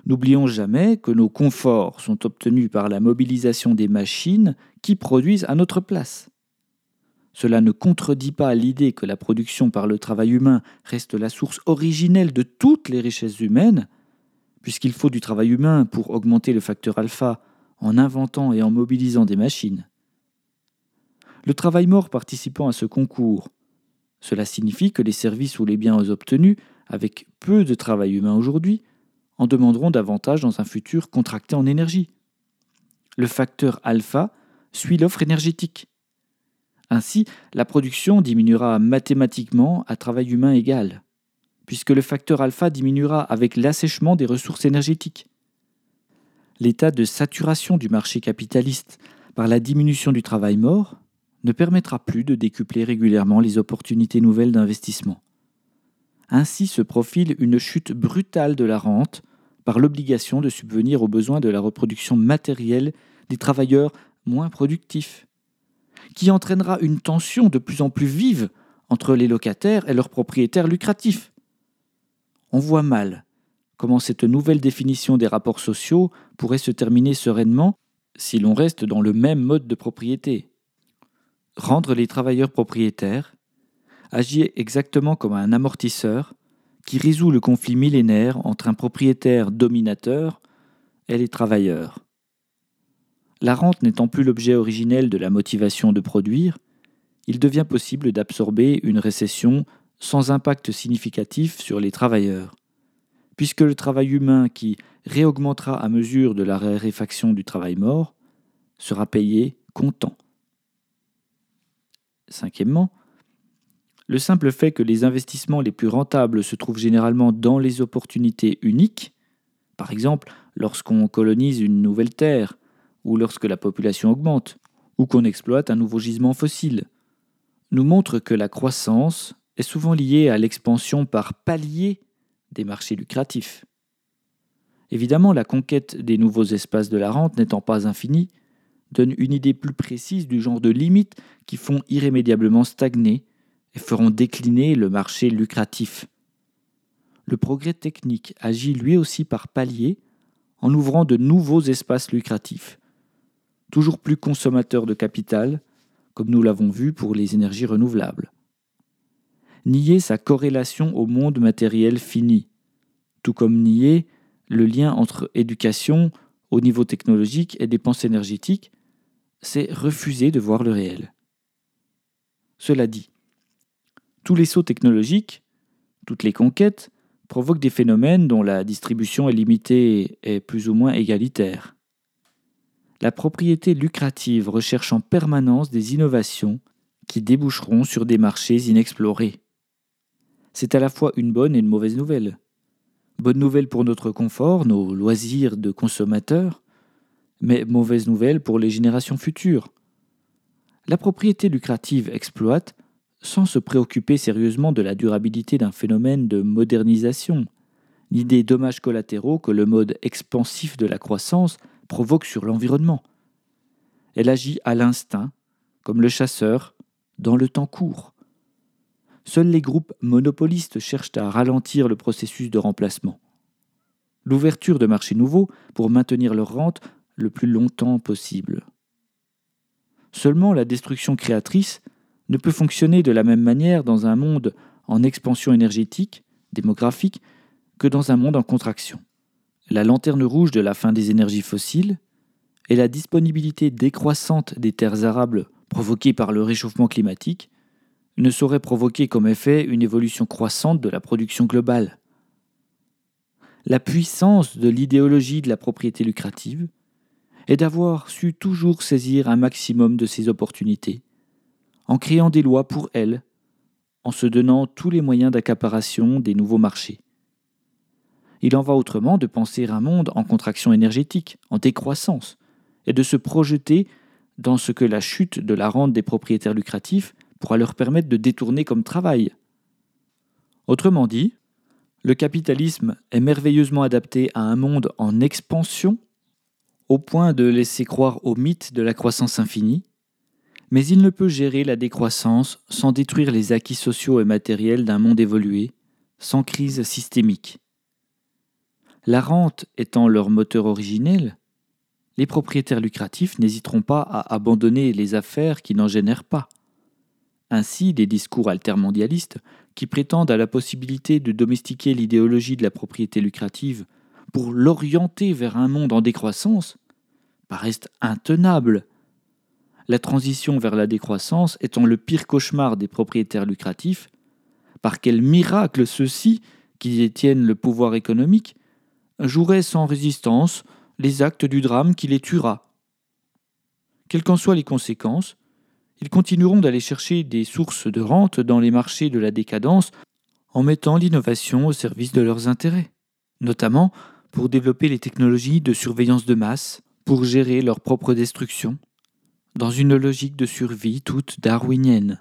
N'oublions 0.07 0.47
jamais 0.47 0.97
que 0.97 1.11
nos 1.11 1.29
conforts 1.29 2.01
sont 2.01 2.27
obtenus 2.27 2.71
par 2.71 2.89
la 2.89 3.01
mobilisation 3.01 3.75
des 3.75 3.89
machines 3.89 4.55
qui 4.83 4.95
produisent 4.95 5.47
à 5.49 5.57
notre 5.57 5.81
place. 5.81 6.31
Cela 7.41 7.61
ne 7.61 7.71
contredit 7.71 8.33
pas 8.33 8.53
l'idée 8.57 8.91
que 8.91 9.07
la 9.07 9.17
production 9.17 9.71
par 9.71 9.87
le 9.87 10.01
travail 10.01 10.31
humain 10.31 10.61
reste 10.83 11.15
la 11.15 11.29
source 11.29 11.61
originelle 11.67 12.33
de 12.33 12.43
toutes 12.43 12.89
les 12.89 13.01
richesses 13.01 13.39
humaines, 13.39 13.87
puisqu'il 14.61 14.93
faut 14.93 15.09
du 15.09 15.21
travail 15.21 15.51
humain 15.51 15.85
pour 15.85 16.11
augmenter 16.11 16.53
le 16.53 16.59
facteur 16.59 16.99
alpha 16.99 17.41
en 17.79 17.97
inventant 17.97 18.53
et 18.53 18.61
en 18.61 18.73
mobilisant 18.73 19.25
des 19.25 19.37
machines. 19.37 19.87
Le 21.45 21.55
travail 21.55 21.87
mort 21.87 22.11
participant 22.11 22.67
à 22.67 22.73
ce 22.73 22.87
concours, 22.87 23.51
cela 24.21 24.45
signifie 24.45 24.91
que 24.91 25.03
les 25.03 25.13
services 25.13 25.61
ou 25.61 25.65
les 25.65 25.77
biens 25.77 26.09
obtenus 26.09 26.57
avec 26.89 27.29
peu 27.39 27.63
de 27.65 27.75
travail 27.75 28.17
humain 28.17 28.35
aujourd'hui 28.35 28.83
en 29.37 29.47
demanderont 29.47 29.93
davantage 29.93 30.41
dans 30.41 30.61
un 30.61 30.65
futur 30.65 31.09
contracté 31.09 31.55
en 31.55 31.67
énergie. 31.67 32.11
Le 33.17 33.29
facteur 33.29 33.79
alpha 33.85 34.35
suit 34.73 34.97
l'offre 34.97 35.23
énergétique. 35.23 35.87
Ainsi, 36.91 37.27
la 37.53 37.65
production 37.65 38.23
diminuera 38.23 38.79
mathématiquement 38.79 39.85
à 39.87 39.97
travail 39.97 40.31
humain 40.31 40.53
égal, 40.53 41.03
puisque 41.67 41.91
le 41.91 42.01
facteur 42.01 42.41
alpha 42.41 42.71
diminuera 42.71 43.21
avec 43.23 43.57
l'assèchement 43.57 44.17
des 44.17 44.27
ressources 44.27 44.65
énergétiques. 44.65 45.27
L'état 46.61 46.91
de 46.91 47.05
saturation 47.05 47.77
du 47.77 47.89
marché 47.89 48.21
capitaliste 48.21 48.99
par 49.35 49.49
la 49.49 49.61
diminution 49.61 50.11
du 50.11 50.23
travail 50.23 50.57
mort 50.57 50.97
ne 51.45 51.53
permettra 51.53 51.99
plus 51.99 52.25
de 52.25 52.35
décupler 52.35 52.85
régulièrement 52.85 53.39
les 53.39 53.59
opportunités 53.59 54.21
nouvelles 54.21 54.51
d'investissement. 54.51 55.23
Ainsi 56.31 56.67
se 56.67 56.83
profile 56.83 57.37
une 57.39 57.59
chute 57.59 57.93
brutale 57.93 58.57
de 58.57 58.65
la 58.65 58.79
rente 58.79 59.23
par 59.65 59.79
l'obligation 59.79 60.41
de 60.41 60.49
subvenir 60.49 61.03
aux 61.03 61.09
besoins 61.09 61.41
de 61.41 61.49
la 61.49 61.61
reproduction 61.61 62.17
matérielle 62.17 62.93
des 63.29 63.37
travailleurs 63.37 63.93
moins 64.27 64.51
productifs, 64.51 65.28
qui 66.15 66.31
entraînera 66.31 66.79
une 66.81 67.01
tension 67.01 67.49
de 67.49 67.59
plus 67.59 67.83
en 67.83 67.91
plus 67.91 68.07
vive 68.07 68.51
entre 68.89 69.15
les 69.15 69.29
locataires 69.29 69.89
et 69.89 69.95
leurs 69.95 70.09
propriétaires 70.09 70.67
lucratifs. 70.67 71.33
On 72.53 72.59
voit 72.59 72.83
mal 72.83 73.25
comment 73.77 73.99
cette 73.99 74.25
nouvelle 74.25 74.61
définition 74.61 75.17
des 75.17 75.27
rapports 75.27 75.61
sociaux 75.61 76.11
pourrait 76.37 76.59
se 76.59 76.71
terminer 76.71 77.15
sereinement 77.15 77.79
si 78.17 78.39
l'on 78.39 78.55
reste 78.55 78.85
dans 78.85 79.01
le 79.01 79.13
même 79.13 79.41
mode 79.41 79.67
de 79.67 79.75
propriété. 79.75 80.51
Rendre 81.57 81.95
les 81.95 82.07
travailleurs 82.07 82.51
propriétaires 82.51 83.35
agit 84.11 84.51
exactement 84.57 85.17
comme 85.17 85.35
un 85.35 85.53
amortisseur 85.53 86.35
qui 86.87 86.99
résout 86.99 87.31
le 87.31 87.41
conflit 87.41 87.77
millénaire 87.77 88.45
entre 88.47 88.69
un 88.69 88.75
propriétaire 88.75 89.51
dominateur 89.51 90.41
et 91.09 91.19
les 91.19 91.29
travailleurs. 91.29 92.01
La 93.41 93.55
rente 93.55 93.83
n'étant 93.83 94.09
plus 94.09 94.25
l'objet 94.25 94.55
originel 94.55 95.09
de 95.09 95.19
la 95.19 95.31
motivation 95.31 95.93
de 95.93 96.01
produire, 96.01 96.59
il 97.27 97.39
devient 97.39 97.67
possible 97.69 98.11
d'absorber 98.11 98.81
une 98.83 98.99
récession 98.99 99.65
sans 100.01 100.31
impact 100.31 100.73
significatif 100.73 101.59
sur 101.59 101.79
les 101.79 101.91
travailleurs, 101.91 102.57
puisque 103.37 103.61
le 103.61 103.75
travail 103.75 104.09
humain 104.09 104.49
qui 104.49 104.77
réaugmentera 105.07 105.75
à 105.75 105.89
mesure 105.89 106.35
de 106.35 106.43
la 106.43 106.59
raréfaction 106.59 107.33
du 107.33 107.45
travail 107.45 107.77
mort 107.77 108.15
sera 108.79 109.07
payé 109.07 109.57
comptant. 109.73 110.17
Cinquièmement, 112.29 112.91
le 114.07 114.19
simple 114.19 114.51
fait 114.51 114.73
que 114.73 114.83
les 114.83 115.05
investissements 115.05 115.61
les 115.61 115.73
plus 115.73 115.89
rentables 115.89 116.43
se 116.43 116.57
trouvent 116.57 116.79
généralement 116.79 117.31
dans 117.31 117.59
les 117.59 117.81
opportunités 117.81 118.59
uniques, 118.63 119.15
par 119.77 119.93
exemple 119.93 120.33
lorsqu'on 120.57 121.07
colonise 121.09 121.61
une 121.61 121.83
nouvelle 121.83 122.15
terre, 122.15 122.58
ou 123.09 123.17
lorsque 123.17 123.45
la 123.45 123.57
population 123.57 124.11
augmente, 124.11 124.59
ou 124.99 125.07
qu'on 125.07 125.25
exploite 125.25 125.71
un 125.71 125.77
nouveau 125.77 125.99
gisement 125.99 126.35
fossile, 126.35 126.85
nous 127.71 127.85
montre 127.85 128.19
que 128.19 128.35
la 128.35 128.49
croissance 128.49 129.35
est 129.57 129.63
souvent 129.63 129.95
liée 129.95 130.29
à 130.29 130.37
l'expansion 130.37 131.07
par 131.07 131.35
palier 131.35 132.01
des 132.53 132.65
marchés 132.65 132.97
lucratifs. 132.97 133.65
Évidemment, 134.91 135.33
la 135.33 135.45
conquête 135.45 135.97
des 135.97 136.19
nouveaux 136.19 136.45
espaces 136.45 136.91
de 136.91 136.99
la 136.99 137.11
rente 137.11 137.39
n'étant 137.39 137.61
pas 137.61 137.87
infinie, 137.87 138.29
donne 138.93 139.15
une 139.19 139.33
idée 139.33 139.55
plus 139.55 139.75
précise 139.75 140.29
du 140.29 140.41
genre 140.41 140.61
de 140.61 140.71
limites 140.71 141.17
qui 141.47 141.57
font 141.57 141.83
irrémédiablement 141.89 142.65
stagner 142.65 143.25
et 143.75 143.79
feront 143.79 144.11
décliner 144.11 144.75
le 144.75 144.91
marché 144.91 145.31
lucratif. 145.31 146.07
Le 147.27 147.37
progrès 147.37 147.75
technique 147.75 148.35
agit 148.41 148.73
lui 148.75 148.97
aussi 148.97 149.25
par 149.25 149.49
palier 149.49 149.99
en 150.61 150.73
ouvrant 150.75 151.05
de 151.05 151.17
nouveaux 151.17 151.61
espaces 151.61 152.13
lucratifs, 152.13 152.79
toujours 153.71 153.99
plus 153.99 154.17
consommateurs 154.17 154.87
de 154.87 154.95
capital, 154.95 155.61
comme 156.15 156.31
nous 156.31 156.43
l'avons 156.43 156.71
vu 156.71 156.93
pour 156.93 157.15
les 157.15 157.35
énergies 157.35 157.67
renouvelables. 157.67 158.33
Nier 159.67 160.01
sa 160.01 160.19
corrélation 160.19 160.97
au 160.97 161.07
monde 161.07 161.39
matériel 161.39 161.99
fini, 161.99 162.49
tout 163.23 163.33
comme 163.33 163.63
nier 163.63 164.07
le 164.49 164.67
lien 164.67 164.93
entre 164.93 165.31
éducation 165.35 166.11
au 166.51 166.61
niveau 166.61 166.85
technologique 166.85 167.57
et 167.61 167.67
dépenses 167.67 168.05
énergétiques, 168.05 168.73
c'est 169.43 169.73
refuser 169.73 170.31
de 170.31 170.41
voir 170.41 170.63
le 170.63 170.73
réel. 170.73 171.13
Cela 172.59 172.87
dit, 172.87 173.11
tous 174.25 174.35
les 174.35 174.47
sauts 174.47 174.63
technologiques, 174.63 175.43
toutes 176.07 176.23
les 176.23 176.33
conquêtes, 176.33 176.91
provoquent 177.29 177.61
des 177.61 177.71
phénomènes 177.71 178.27
dont 178.27 178.43
la 178.43 178.65
distribution 178.65 179.29
est 179.29 179.35
limitée 179.35 180.19
et 180.23 180.41
plus 180.41 180.69
ou 180.69 180.75
moins 180.75 180.93
égalitaire. 180.93 181.77
La 183.01 183.13
propriété 183.13 183.75
lucrative 183.75 184.49
recherche 184.49 184.93
en 184.93 185.01
permanence 185.01 185.71
des 185.71 185.95
innovations 185.95 186.59
qui 187.07 187.23
déboucheront 187.23 187.85
sur 187.85 188.05
des 188.05 188.19
marchés 188.19 188.57
inexplorés. 188.57 189.41
C'est 190.53 190.75
à 190.75 190.81
la 190.81 190.89
fois 190.89 191.13
une 191.17 191.33
bonne 191.33 191.55
et 191.55 191.61
une 191.61 191.69
mauvaise 191.69 191.97
nouvelle. 191.97 192.39
Bonne 193.21 193.39
nouvelle 193.39 193.69
pour 193.69 193.85
notre 193.85 194.11
confort, 194.11 194.67
nos 194.67 194.95
loisirs 194.95 195.57
de 195.57 195.71
consommateurs, 195.71 196.63
mais 197.41 197.65
mauvaise 197.65 198.09
nouvelle 198.09 198.41
pour 198.41 198.59
les 198.59 198.71
générations 198.71 199.17
futures. 199.17 199.69
La 200.89 200.97
propriété 200.97 201.49
lucrative 201.49 202.11
exploite, 202.13 202.75
sans 203.21 203.47
se 203.47 203.61
préoccuper 203.61 204.17
sérieusement 204.17 204.73
de 204.73 204.83
la 204.83 204.97
durabilité 204.97 205.57
d'un 205.57 205.73
phénomène 205.73 206.27
de 206.27 206.43
modernisation, 206.43 207.45
ni 208.11 208.25
des 208.25 208.43
dommages 208.43 208.81
collatéraux 208.81 209.39
que 209.39 209.53
le 209.53 209.67
mode 209.67 209.99
expansif 210.03 210.77
de 210.77 210.87
la 210.87 210.99
croissance 210.99 211.59
provoque 211.89 212.25
sur 212.25 212.45
l'environnement. 212.45 213.03
Elle 214.15 214.29
agit 214.29 214.61
à 214.65 214.75
l'instinct, 214.75 215.33
comme 215.83 216.03
le 216.03 216.09
chasseur, 216.09 216.75
dans 217.19 217.37
le 217.37 217.49
temps 217.49 217.67
court. 217.67 218.15
Seuls 219.25 219.49
les 219.49 219.61
groupes 219.61 219.93
monopolistes 220.01 220.79
cherchent 220.79 221.17
à 221.17 221.31
ralentir 221.31 221.89
le 221.89 221.97
processus 221.97 222.51
de 222.51 222.59
remplacement. 222.59 223.21
L'ouverture 224.25 224.79
de 224.79 224.87
marchés 224.87 225.15
nouveaux 225.15 225.49
pour 225.75 225.91
maintenir 225.91 226.35
leur 226.35 226.53
rente 226.53 226.81
le 227.17 227.31
plus 227.31 227.49
longtemps 227.49 227.99
possible. 227.99 228.65
Seulement 230.13 230.53
la 230.53 230.65
destruction 230.65 231.17
créatrice 231.17 231.83
ne 232.29 232.37
peut 232.37 232.51
fonctionner 232.51 233.03
de 233.03 233.13
la 233.13 233.25
même 233.25 233.41
manière 233.41 233.85
dans 233.85 234.07
un 234.07 234.17
monde 234.17 234.55
en 234.87 235.03
expansion 235.03 235.53
énergétique, 235.53 236.25
démographique, 236.53 237.23
que 237.79 237.89
dans 237.89 238.11
un 238.11 238.17
monde 238.17 238.37
en 238.37 238.43
contraction. 238.43 239.01
La 239.71 239.85
lanterne 239.85 240.23
rouge 240.23 240.51
de 240.51 240.61
la 240.61 240.75
fin 240.75 240.93
des 240.93 241.11
énergies 241.11 241.43
fossiles 241.43 241.99
et 242.69 242.77
la 242.77 242.89
disponibilité 242.89 243.71
décroissante 243.71 244.59
des 244.59 244.73
terres 244.73 245.05
arables 245.05 245.49
provoquée 245.69 246.15
par 246.15 246.33
le 246.33 246.43
réchauffement 246.43 246.89
climatique 246.89 247.51
ne 248.17 248.31
sauraient 248.31 248.61
provoquer 248.61 249.09
comme 249.09 249.27
effet 249.27 249.65
une 249.65 249.83
évolution 249.83 250.27
croissante 250.27 250.81
de 250.81 250.89
la 250.89 251.01
production 251.01 251.45
globale. 251.45 251.99
La 253.67 253.79
puissance 253.81 254.57
de 254.57 254.69
l'idéologie 254.69 255.43
de 255.43 255.49
la 255.49 255.59
propriété 255.59 256.03
lucrative 256.03 256.69
est 257.47 257.59
d'avoir 257.59 258.09
su 258.09 258.35
toujours 258.35 258.83
saisir 258.83 259.29
un 259.29 259.37
maximum 259.37 259.97
de 259.97 260.07
ces 260.07 260.29
opportunités, 260.29 261.03
en 261.87 261.99
créant 261.99 262.31
des 262.31 262.43
lois 262.43 262.67
pour 262.67 262.89
elles, 262.95 263.23
en 264.05 264.11
se 264.11 264.27
donnant 264.27 264.67
tous 264.67 264.91
les 264.91 265.03
moyens 265.03 265.31
d'accaparation 265.31 266.21
des 266.21 266.35
nouveaux 266.35 266.59
marchés. 266.59 267.01
Il 268.43 268.57
en 268.57 268.63
va 268.63 268.75
autrement 268.75 269.19
de 269.19 269.27
penser 269.27 269.67
un 269.67 269.81
monde 269.81 270.11
en 270.15 270.25
contraction 270.25 270.73
énergétique, 270.73 271.39
en 271.51 271.59
décroissance, 271.59 272.39
et 272.87 272.93
de 272.93 273.03
se 273.03 273.17
projeter 273.17 273.87
dans 274.39 274.57
ce 274.57 274.73
que 274.73 274.85
la 274.85 275.01
chute 275.01 275.41
de 275.41 275.55
la 275.55 275.69
rente 275.69 275.93
des 275.93 276.03
propriétaires 276.03 276.55
lucratifs 276.55 277.15
pourra 277.41 277.57
leur 277.57 277.75
permettre 277.75 278.09
de 278.09 278.17
détourner 278.17 278.65
comme 278.65 278.85
travail. 278.85 279.33
Autrement 280.67 281.07
dit, 281.07 281.35
le 282.03 282.15
capitalisme 282.15 282.97
est 283.11 283.21
merveilleusement 283.21 283.83
adapté 283.83 284.31
à 284.35 284.41
un 284.41 284.57
monde 284.57 284.93
en 284.99 285.21
expansion 285.21 285.99
au 286.89 286.99
point 286.99 287.33
de 287.33 287.45
laisser 287.45 287.85
croire 287.85 288.25
au 288.25 288.35
mythe 288.35 288.73
de 288.73 288.83
la 288.83 288.95
croissance 288.95 289.39
infinie, 289.39 289.83
mais 290.71 290.87
il 290.87 291.03
ne 291.03 291.11
peut 291.11 291.29
gérer 291.29 291.65
la 291.65 291.77
décroissance 291.77 292.61
sans 292.69 292.93
détruire 292.93 293.31
les 293.31 293.53
acquis 293.53 293.75
sociaux 293.75 294.21
et 294.21 294.25
matériels 294.25 294.85
d'un 294.85 294.99
monde 294.99 295.21
évolué, 295.21 295.73
sans 296.19 296.43
crise 296.43 296.83
systémique. 296.83 297.59
La 299.09 299.23
rente 299.23 299.65
étant 299.79 300.07
leur 300.07 300.29
moteur 300.29 300.67
originel, 300.67 301.39
les 302.19 302.27
propriétaires 302.27 302.79
lucratifs 302.79 303.39
n'hésiteront 303.39 303.81
pas 303.81 304.03
à 304.03 304.35
abandonner 304.35 304.93
les 304.93 305.15
affaires 305.15 305.63
qui 305.63 305.75
n'en 305.75 305.89
génèrent 305.89 306.25
pas. 306.25 306.51
Ainsi, 307.49 307.95
des 307.95 308.05
discours 308.05 308.51
altermondialistes 308.51 309.39
qui 309.75 309.87
prétendent 309.87 310.31
à 310.31 310.37
la 310.37 310.47
possibilité 310.47 311.21
de 311.21 311.33
domestiquer 311.33 311.95
l'idéologie 311.95 312.59
de 312.59 312.63
la 312.63 312.71
propriété 312.71 313.23
lucrative 313.23 313.87
pour 314.35 314.53
l'orienter 314.53 315.33
vers 315.33 315.57
un 315.57 315.69
monde 315.69 315.95
en 315.95 316.03
décroissance 316.03 316.77
paraissent 317.49 317.89
intenables. 318.03 318.85
La 319.89 319.99
transition 319.99 320.59
vers 320.59 320.77
la 320.77 320.87
décroissance 320.87 321.57
étant 321.63 321.87
le 321.87 321.97
pire 321.97 322.27
cauchemar 322.27 322.77
des 322.77 322.89
propriétaires 322.89 323.47
lucratifs, 323.47 324.11
par 324.83 325.01
quel 325.01 325.23
miracle 325.23 325.87
ceux-ci, 325.87 326.43
qui 326.79 326.99
détiennent 326.99 327.47
le 327.47 327.55
pouvoir 327.55 327.95
économique, 327.95 328.55
joueraient 329.19 329.63
sans 329.63 329.87
résistance 329.87 330.65
les 330.99 331.23
actes 331.23 331.45
du 331.45 331.61
drame 331.61 331.95
qui 331.95 332.09
les 332.09 332.21
tuera. 332.21 332.69
Quelles 334.09 334.23
qu'en 334.23 334.37
soient 334.37 334.55
les 334.55 334.65
conséquences, 334.65 335.37
ils 336.01 336.09
continueront 336.09 336.61
d'aller 336.61 336.81
chercher 336.81 337.25
des 337.25 337.45
sources 337.45 337.87
de 337.87 338.01
rente 338.01 338.41
dans 338.41 338.61
les 338.61 338.71
marchés 338.71 339.11
de 339.11 339.19
la 339.19 339.31
décadence 339.31 339.91
en 340.55 340.63
mettant 340.63 340.97
l'innovation 340.97 341.67
au 341.67 341.73
service 341.73 342.13
de 342.13 342.23
leurs 342.23 342.49
intérêts, 342.49 342.91
notamment 343.41 343.93
pour 344.31 344.49
développer 344.49 344.89
les 344.89 344.99
technologies 344.99 345.61
de 345.61 345.73
surveillance 345.73 346.25
de 346.25 346.35
masse, 346.35 346.81
pour 347.05 347.25
gérer 347.25 347.63
leur 347.63 347.81
propre 347.81 348.15
destruction, 348.15 348.79
dans 349.57 349.71
une 349.71 349.97
logique 349.97 350.37
de 350.37 350.47
survie 350.47 351.01
toute 351.01 351.41
darwinienne. 351.41 352.21